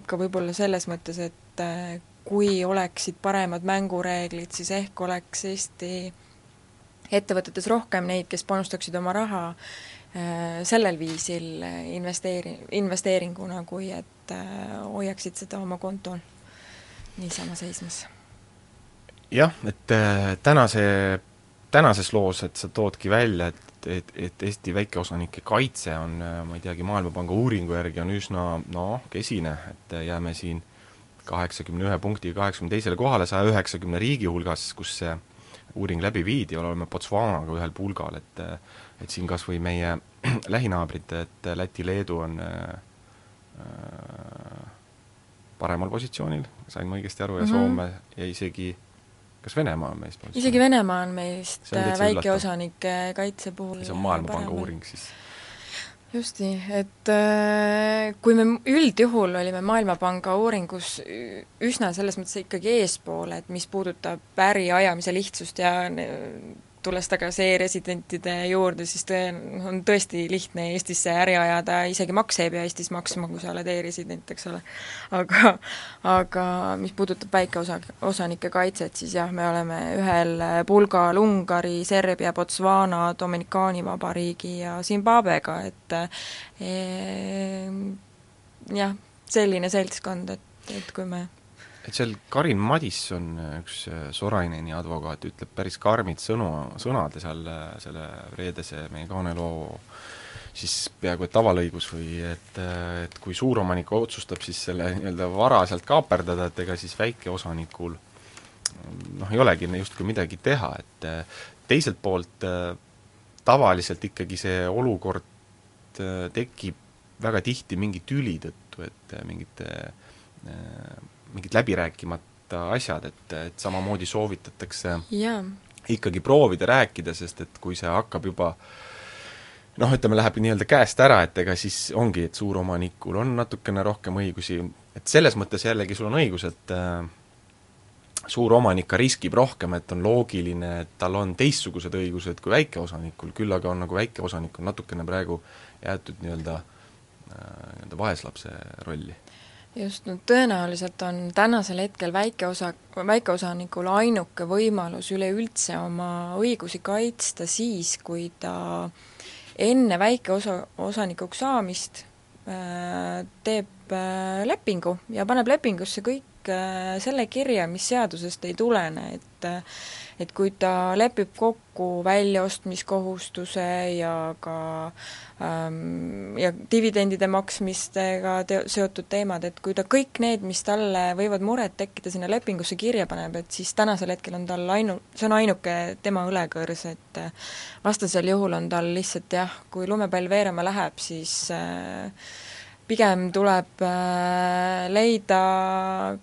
[0.08, 5.92] ka võib-olla selles mõttes, et äh, kui oleksid paremad mängureeglid, siis ehk oleks Eesti
[7.12, 11.64] ettevõtetes rohkem neid, kes panustaksid oma raha äh, sellel viisil
[11.96, 14.52] investeeri-, investeeringuna, kui et äh,
[14.84, 16.20] hoiaksid seda oma kontol
[17.18, 18.06] niisama seismas.
[19.32, 19.92] jah, et
[20.44, 20.84] tänase,
[21.72, 26.64] tänases loos, et sa toodki välja, et et, et Eesti väikeosanike kaitse on, ma ei
[26.64, 30.64] teagi, Maailmapanga uuringu järgi on üsna noh, kesine, et jääme siin
[31.28, 35.14] kaheksakümne ühe punktiga kaheksakümne teisele kohale saja üheksakümne riigi hulgas, kus see
[35.78, 38.44] uuring läbi viidi, oleme Botswanaga ühel pulgal, et
[39.04, 39.98] et siin kas või meie
[40.56, 42.82] lähinaabrid, et Läti, Leedu on äh,
[45.60, 47.54] paremal positsioonil, sain ma õigesti aru, ja -hmm.
[47.54, 48.76] Soome ja isegi
[49.48, 54.84] kas Venemaa on meist isegi Venemaa on meist väikeosanike kaitse puhul see on Maailmapanga uuring
[54.88, 55.08] siis?
[56.14, 61.02] Just nii, et äh, kui me üldjuhul olime Maailmapanga uuringus
[61.68, 65.74] üsna selles mõttes ikkagi eespool, et mis puudutab äri ajamise lihtsust ja
[66.84, 69.38] tulles tagasi e-residentide juurde, siis tõ-,
[69.68, 73.68] on tõesti lihtne Eestisse äri ajada, isegi makse ei pea Eestis maksma, kui sa oled
[73.72, 74.62] e-resident, eks ole.
[75.18, 75.54] aga,
[76.08, 76.46] aga
[76.82, 83.84] mis puudutab väikeosa, osanike kaitset, siis jah, me oleme ühel pulgal Ungari, Serbia, Botswana, Dominikaani
[83.86, 85.98] Vabariigi ja Zimbabwega, et
[86.62, 86.76] e,
[88.78, 88.96] jah,
[89.28, 91.26] selline seltskond, et, et kui me
[91.88, 93.28] et seal Karin Madisson,
[93.62, 96.50] üks äh, Soraineni advokaat, ütleb päris karmid sõnu,
[96.82, 99.80] sõnad seal äh, selle reedese meie kaaneloo
[100.58, 105.62] siis peaaegu et tavalõigus või et, äh, et kui suuromanik otsustab siis selle nii-öelda vara
[105.70, 111.08] sealt kaaperdada, et ega siis väikeosanikul noh, ei olegi justkui midagi teha, et
[111.68, 112.44] teiselt poolt
[113.48, 115.24] tavaliselt ikkagi see olukord
[116.36, 116.84] tekib
[117.24, 119.70] väga tihti mingi tüli tõttu, et mingite
[121.34, 125.46] mingid läbirääkimata asjad, et, et samamoodi soovitatakse yeah.
[125.90, 128.54] ikkagi proovida rääkida, sest et kui see hakkab juba
[129.78, 134.20] noh, ütleme, läheb nii-öelda käest ära, et ega siis ongi, et suuromanikul on natukene rohkem
[134.24, 134.60] õigusi,
[134.98, 137.06] et selles mõttes jällegi sul on õigus, et äh,
[138.28, 143.54] suuromanik ka riskib rohkem, et on loogiline, et tal on teistsugused õigused kui väikeosanikul, küll
[143.54, 145.42] aga on nagu väikeosanikul natukene praegu
[145.84, 148.56] jäetud nii-öelda äh, nii-öelda vaeslapse
[148.88, 149.16] rolli
[149.78, 156.10] just, no tõenäoliselt on tänasel hetkel väikeosa, väikeosanikul ainuke võimalus üleüldse oma
[156.40, 158.90] õigusi kaitsta siis, kui ta
[159.58, 162.04] enne väikeosa, osanikuks saamist
[162.48, 169.10] äh, teeb äh, lepingu ja paneb lepingusse kõik äh, selle kirja, mis seadusest ei tulene,
[169.18, 169.50] et
[170.20, 174.58] et kui ta lepib kokku väljaostmiskohustuse ja ka
[175.42, 181.46] ähm, ja dividendide maksmistega te-, seotud teemad, et kui ta kõik need, mis talle võivad
[181.46, 185.38] muret tekkida, sinna lepingusse kirja paneb, et siis tänasel hetkel on tal ainu-, see on
[185.38, 187.48] ainuke tema õlekõrs, et äh,
[187.86, 192.10] vastasel juhul on tal lihtsalt jah, kui lumepall veerema läheb, siis äh,
[192.88, 195.42] pigem tuleb äh, leida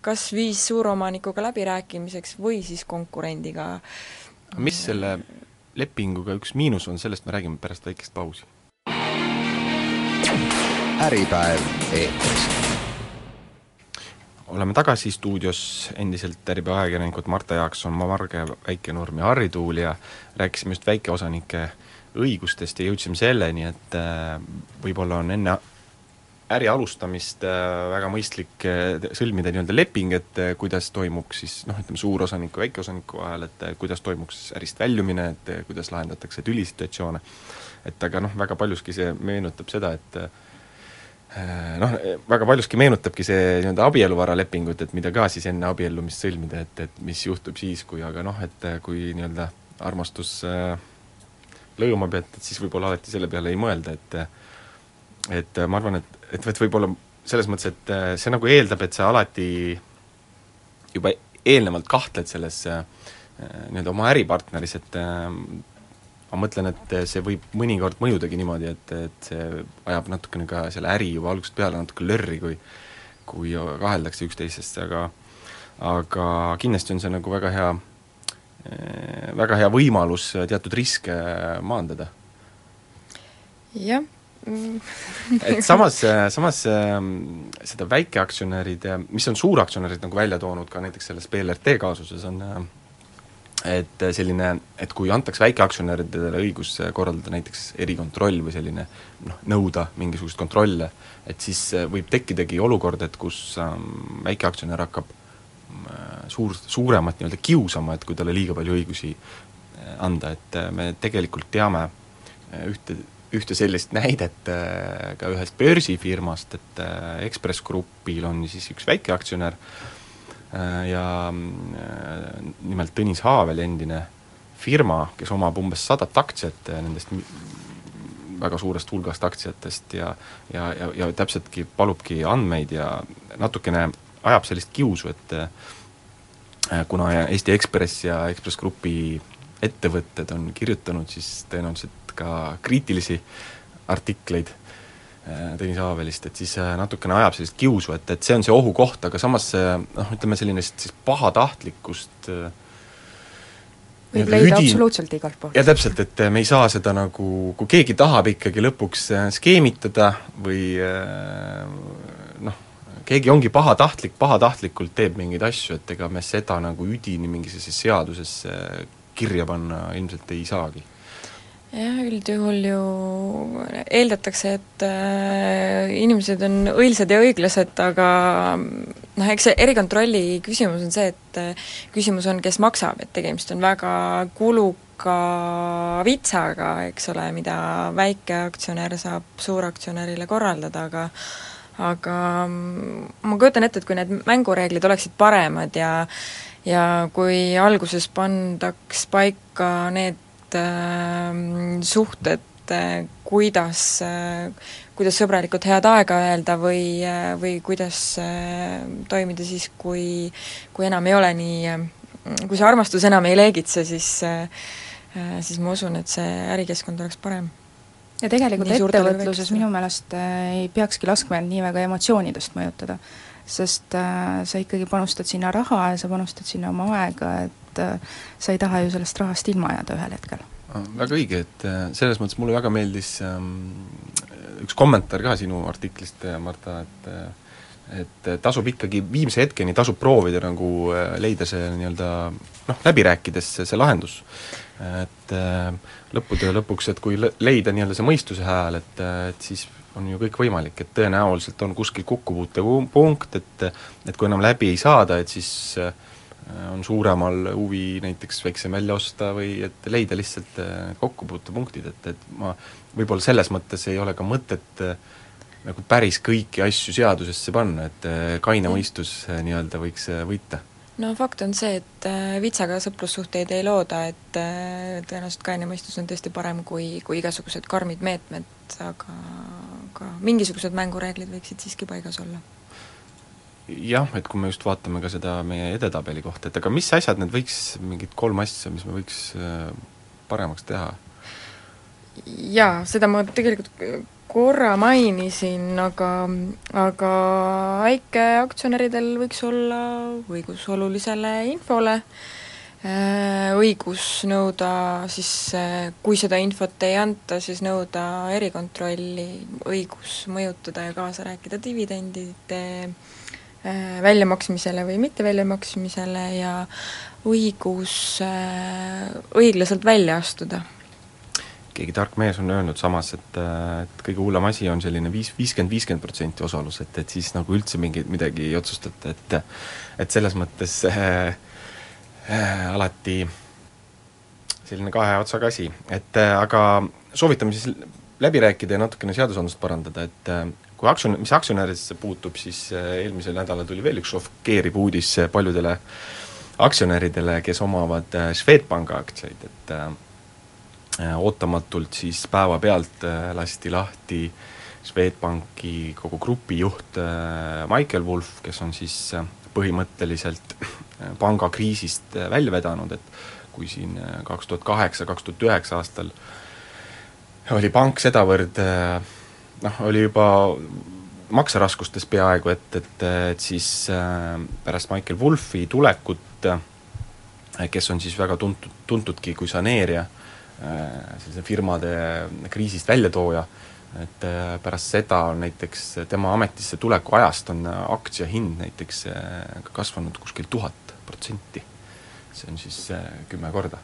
[0.00, 3.80] kas viis suuromanikuga läbirääkimiseks või siis konkurendiga.
[4.56, 5.18] mis selle
[5.74, 8.44] lepinguga üks miinus on, sellest me räägime pärast väikest pausi.
[11.04, 11.60] äripäev
[11.92, 12.48] eetris.
[14.46, 19.96] oleme tagasi stuudios, endiselt Äripäeva ajakirjanikud Marta Jaakson, Marge Väike-Nurm ja Harri Tuul ja
[20.36, 21.68] rääkisime just väikeosanike
[22.14, 24.40] õigustest ja jõudsime selleni, et äh,
[24.82, 25.58] võib-olla on enne
[26.54, 31.78] äri alustamist äh, väga mõistlik äh, sõlmida nii-öelda leping, et äh, kuidas toimuks siis noh,
[31.80, 37.20] ütleme suurosaniku väikeosaniku vahel, et kuidas toimuks ärist väljumine, et kuidas lahendatakse tülisituatsioone.
[37.84, 40.16] et aga noh, väga paljuski see meenutab seda, et
[41.82, 41.96] noh,
[42.30, 47.02] väga paljuski meenutabki see nii-öelda abieluvaralepingut, et mida ka siis enne abiellumist sõlmida, et, et
[47.04, 49.50] mis juhtub siis, kui aga noh, et kui nii-öelda
[49.84, 50.38] armastus
[51.82, 54.18] lõõmab, et, et siis võib-olla alati selle peale ei mõelda, et
[55.32, 56.90] et ma arvan, et et, et võib-olla
[57.24, 59.46] selles mõttes, et äh, see nagu eeldab, et sa alati
[60.94, 62.82] juba eelnevalt kahtled selles äh,
[63.70, 65.28] nii-öelda oma äripartneris, et äh,
[66.30, 70.90] ma mõtlen, et see võib mõnikord mõjudagi niimoodi, et, et see ajab natukene ka selle
[70.92, 72.58] äri juba algusest peale natuke lörri, kui
[73.24, 75.06] kui kaheldakse üksteisesse, aga
[75.80, 76.24] aga
[76.60, 77.70] kindlasti on see nagu väga hea,
[79.40, 81.14] väga hea võimalus teatud riske
[81.64, 82.10] maandada.
[83.72, 84.04] jah,
[84.44, 86.00] et samas,
[86.34, 92.24] samas ähm, seda väikeaktsionäride, mis on suuraktsionärid nagu välja toonud ka näiteks selles BLRT kaasuses,
[92.28, 92.58] on äh,
[93.64, 98.84] et selline, et kui antakse väikeaktsionäridele õigus korraldada näiteks erikontroll või selline
[99.24, 100.90] noh, nõuda mingisugust kontrolle,
[101.26, 107.40] et siis äh, võib tekkidagi olukord, et kus ähm, väikeaktsionär hakkab äh, suur, suuremat nii-öelda
[107.40, 109.14] kiusama, et kui talle liiga palju õigusi
[110.00, 111.82] anda, et me tegelikult teame
[112.70, 112.94] ühte
[113.38, 119.56] ühte sellist näidet äh, ka ühest börsifirmast, et äh, Ekspress Grupil on siis üks väikeaktsionär
[119.56, 124.04] äh, ja nimelt Tõnis Haavel, endine
[124.64, 127.10] firma, kes omab umbes sadat aktsiat nendest
[128.40, 130.14] väga suurest hulgast aktsiatest ja
[130.52, 132.88] ja, ja, ja täpseltki palubki andmeid ja
[133.40, 133.88] natukene
[134.24, 135.34] ajab sellist kiusu, et
[136.88, 139.20] kuna Eesti Ekspress ja Ekspress Grupi
[139.64, 143.20] ettevõtted on kirjutanud siis tõenäoliselt ka kriitilisi
[143.92, 148.44] artikleid äh, Tõnis Aavelist, et siis äh, natukene ajab sellist kiusu, et, et see on
[148.46, 152.52] see ohukoht, aga samas see noh, ütleme selline siis pahatahtlikkust äh,
[154.14, 155.56] võib leida üdin- absoluutselt igalt poolt.
[155.56, 160.12] ja täpselt, et me ei saa seda nagu, kui keegi tahab ikkagi lõpuks äh, skeemitada
[160.44, 161.64] või äh,
[162.46, 162.60] noh,
[163.04, 168.58] keegi ongi pahatahtlik, pahatahtlikult teeb mingeid asju, et ega me seda nagu üdini mingisugusesse seadusesse
[169.14, 170.82] kirja panna ilmselt ei saagi.
[171.74, 172.82] Jah, üldjuhul ju
[173.84, 178.08] eeldatakse, et äh, inimesed on õilsad ja õiglased, aga
[178.58, 183.50] noh, eks see erikontrolli küsimus on see, et äh, küsimus on, kes maksab, et tegemist
[183.54, 183.94] on väga
[184.38, 185.18] kuluka
[186.06, 187.56] vitsaga, eks ole, mida
[187.96, 191.08] väikeaktsionär saab suuraktsionärile korraldada, aga
[191.74, 196.04] aga mm, ma kujutan ette, et kui need mängureeglid oleksid paremad ja
[196.64, 200.23] ja kui alguses pandaks paika need
[201.84, 204.52] suhted äh,, kuidas äh,,
[204.94, 208.18] kuidas sõbralikult head aega öelda või äh,, või kuidas
[209.10, 210.30] toimida siis, kui
[210.72, 211.74] kui enam ei ole nii
[212.48, 214.08] kui see armastus enam ei leegitse, siis
[215.44, 217.52] siis ma usun, et see ärikeskkond oleks parem
[218.22, 222.98] ja tegelikult Nii ettevõtluses minu meelest ei peakski laskma end nii väga emotsioonidest mõjutada.
[223.44, 228.52] sest sa ikkagi panustad sinna raha ja sa panustad sinna oma aega, et äh, sa
[228.54, 230.42] ei taha ju sellest rahast ilma jääda ühel hetkel.
[230.98, 233.54] väga õige, et äh, selles mõttes mulle väga meeldis ähm,
[234.64, 237.10] üks kommentaar ka sinu artiklist, äh, Marta, et
[237.94, 240.88] et tasub ikkagi, viimse hetkeni tasub proovida nagu
[241.20, 244.22] leida see nii-öelda noh, läbi rääkides see, see lahendus.
[244.80, 245.34] et
[246.16, 249.66] lõppude lõpuks, et kui le- leida nii-öelda see mõistuse hääl, et, et siis
[249.98, 253.66] on ju kõik võimalik, et tõenäoliselt on kuskil kokkupuutepunkt, et
[254.08, 255.92] et kui enam läbi ei saada, et siis äh,
[256.70, 262.26] on suuremal huvi näiteks väiksem välja osta või et leida lihtsalt äh, kokkupuutepunktid, et, et
[262.36, 262.52] ma
[262.96, 264.96] võib-olla selles mõttes ei ole ka mõtet äh,
[265.64, 270.60] nagu päris kõiki asju seadusesse panna, et äh, kaine mõistus äh, nii-öelda võiks äh, võita.
[271.00, 275.96] no fakt on see, et äh, vitsaga sõprussuhteid ei looda, et äh, tõenäoliselt kaine mõistus
[276.00, 278.48] on tõesti parem kui, kui igasugused karmid meetmed,
[278.84, 279.16] aga
[279.94, 282.40] aga mingisugused mängureeglid võiksid siiski paigas olla.
[283.68, 287.20] Jah, et kui me just vaatame ka seda meie edetabeli kohta, et aga mis asjad
[287.20, 289.70] need võiks, mingid kolm asja, mis me võiks äh,
[290.28, 290.92] paremaks teha?
[292.54, 293.70] jaa, seda ma tegelikult
[294.30, 296.10] korra mainisin, aga,
[296.78, 297.10] aga
[297.84, 299.80] väikeaktsionäridel võiks olla
[300.30, 301.96] õigus olulisele infole,
[302.84, 304.70] õigus nõuda
[305.10, 305.30] siis,
[306.04, 308.04] kui seda infot ei anta, siis nõuda
[308.36, 309.28] erikontrolli,
[309.70, 313.14] õigus mõjutada ja kaasa rääkida dividendide äh,
[314.04, 316.54] väljamaksmisele või mitte väljamaksmisele ja
[317.24, 320.60] õigus äh, õiglaselt välja astuda.
[321.74, 323.38] Keegi tark mees on öelnud samas, et,
[323.82, 327.56] et kõige hullem asi on selline viis, viiskümmend, viiskümmend protsenti osalus, et, et siis nagu
[327.56, 329.40] üldse mingi, midagi ei otsustata, et
[329.98, 331.34] et selles mõttes äh,
[332.30, 333.24] äh, alati
[334.64, 337.74] selline kahe otsaga asi, et äh, aga soovitame siis
[338.22, 340.46] läbi rääkida ja natukene seadusandlust parandada, et äh,
[340.84, 345.32] kui aktsion-, mis aktsionäridesse puutub, siis äh, eelmisel nädalal tuli veel üks šokeeriv uudis äh,
[345.32, 345.78] paljudele
[346.64, 349.88] aktsionäridele, kes omavad äh, Swedbanka aktsiaid, et äh,
[351.00, 354.32] Äh, ootamatult siis päevapealt äh, lasti lahti
[354.84, 358.94] Swedbanki kogu grupi juht äh, Michael Wolf, kes on siis
[359.54, 360.54] põhimõtteliselt
[361.18, 363.10] pangakriisist välja vedanud, et
[363.50, 366.12] kui siin kaks tuhat kaheksa, kaks tuhat üheksa aastal
[367.54, 368.58] oli pank sedavõrd
[369.64, 370.26] noh, oli juba
[371.34, 373.66] makseraskustes peaaegu, et, et, et siis
[374.64, 376.48] pärast Michael Wolfi tulekut,
[377.70, 380.04] kes on siis väga tuntud, tuntudki kui saneerija,
[380.60, 381.94] sellise firmade
[382.52, 383.44] kriisist väljatooja,
[384.02, 384.26] et
[384.62, 389.04] pärast seda on näiteks tema ametisse tuleku ajast on aktsia hind näiteks
[389.72, 391.62] kasvanud kuskil tuhat protsenti.
[392.34, 392.88] see on siis
[393.28, 393.78] kümme korda.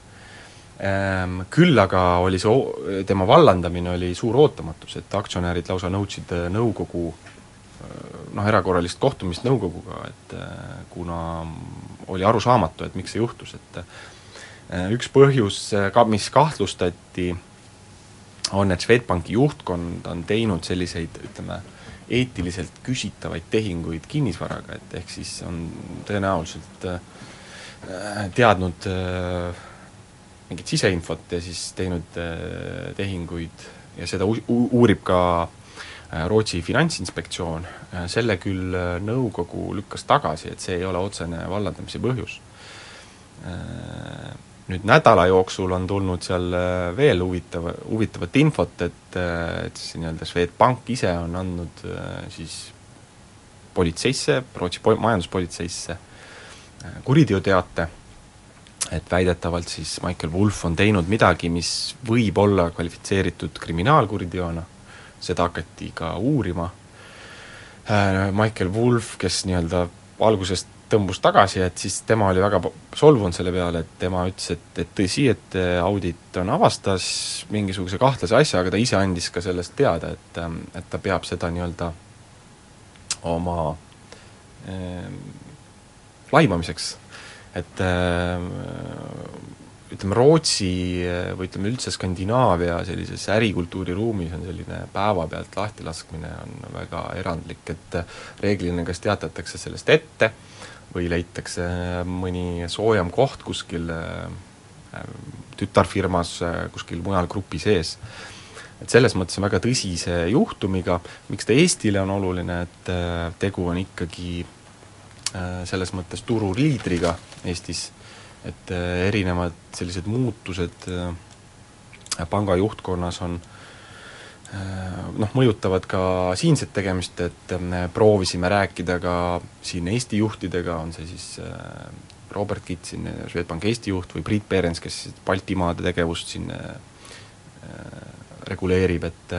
[1.50, 7.02] Küll aga oli see, tema vallandamine oli suur ootamatus, et aktsionärid lausa nõudsid nõukogu
[8.32, 10.34] noh, erakorralist kohtumist nõukoguga, et
[10.88, 11.18] kuna
[12.08, 13.80] oli arusaamatu, et miks see juhtus, et
[14.94, 15.60] üks põhjus
[15.92, 17.28] ka, mis kahtlustati,
[18.56, 21.60] on, et Swedbanki juhtkond on teinud selliseid, ütleme,
[22.10, 25.60] eetiliselt küsitavaid tehinguid kinnisvaraga, et ehk siis on
[26.08, 29.60] tõenäoliselt äh, teadnud äh,
[30.50, 33.64] mingit siseinfot ja siis teinud äh, tehinguid
[33.98, 37.66] ja seda uurib ka äh, Rootsi finantsinspektsioon,
[38.10, 42.38] selle küll äh, nõukogu lükkas tagasi, et see ei ole otsene vallandamise põhjus.
[43.46, 44.30] Äh,
[44.70, 49.98] nüüd nädala jooksul on tulnud seal äh, veel huvitav, huvitavat infot, et, äh, et siis
[49.98, 52.58] nii-öelda Swedbank ise on andnud äh, siis
[53.74, 55.98] politseisse, Rootsi po-, majanduspolitseisse
[57.04, 57.86] kuriteoteate,
[58.90, 64.62] et väidetavalt siis Michael Wolf on teinud midagi, mis võib olla kvalifitseeritud kriminaalkuriteona,
[65.20, 66.70] seda hakati ka uurima,
[68.32, 69.86] Michael Wolf, kes nii-öelda
[70.26, 72.60] algusest tõmbus tagasi, et siis tema oli väga
[72.98, 77.04] solvunud selle peale, et tema ütles, et, et tõsi, et audit on, avastas
[77.54, 80.40] mingisuguse kahtlase asja, aga ta ise andis ka sellest teada, et,
[80.74, 81.92] et ta peab seda nii-öelda
[83.30, 83.58] oma
[84.68, 85.06] äh,
[86.32, 86.96] laimamiseks.
[87.58, 88.44] Et äh,
[89.90, 90.70] ütleme, Rootsi
[91.38, 97.98] või ütleme üldse Skandinaavia sellises ärikultuuri ruumis on selline päevapealt lahtilaskmine on väga erandlik, et
[98.42, 100.30] reeglina kas teatatakse sellest ette
[100.94, 101.66] või leitakse
[102.06, 105.04] mõni soojem koht kuskil äh,
[105.60, 107.96] tütarfirmas äh, kuskil mujal grupi sees.
[108.80, 113.68] et selles mõttes on väga tõsise juhtumiga, miks ta Eestile on oluline, et äh, tegu
[113.68, 114.40] on ikkagi
[115.64, 117.12] selles mõttes turuliidriga
[117.46, 117.84] Eestis,
[118.44, 118.72] et
[119.06, 120.88] erinevad sellised muutused
[122.32, 123.36] panga juhtkonnas on
[124.50, 126.02] noh, mõjutavad ka
[126.38, 129.14] siinset tegemist, et äh, proovisime rääkida ka
[129.62, 131.86] siin Eesti juhtidega, on see siis äh,
[132.34, 136.74] Robert Kitsin, Swedbanki Eesti juht, või Priit Perens, kes Baltimaade tegevust siin äh,
[138.50, 139.34] reguleerib, et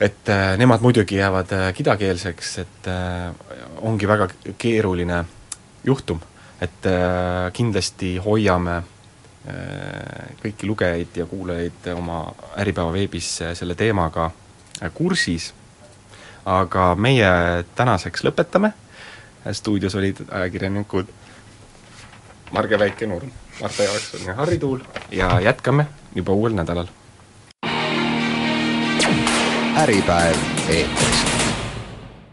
[0.00, 2.88] et nemad muidugi jäävad kidakeelseks, et
[3.80, 4.28] ongi väga
[4.58, 5.24] keeruline
[5.84, 6.20] juhtum,
[6.60, 6.88] et
[7.52, 8.80] kindlasti hoiame
[9.42, 12.20] Äh, kõiki lugejaid ja kuulajaid oma
[12.62, 15.48] Äripäeva veebis äh, selle teemaga äh, kursis,
[16.46, 17.26] aga meie
[17.74, 18.70] tänaseks lõpetame,
[19.50, 21.10] stuudios olid ajakirjanikud
[22.54, 24.86] Marge Väike-Nurm, Marta Jaakson ja Harri Tuul.
[25.10, 26.86] Ja jätkame juba uuel nädalal.
[29.76, 30.36] Äripäev
[30.68, 31.31] eetris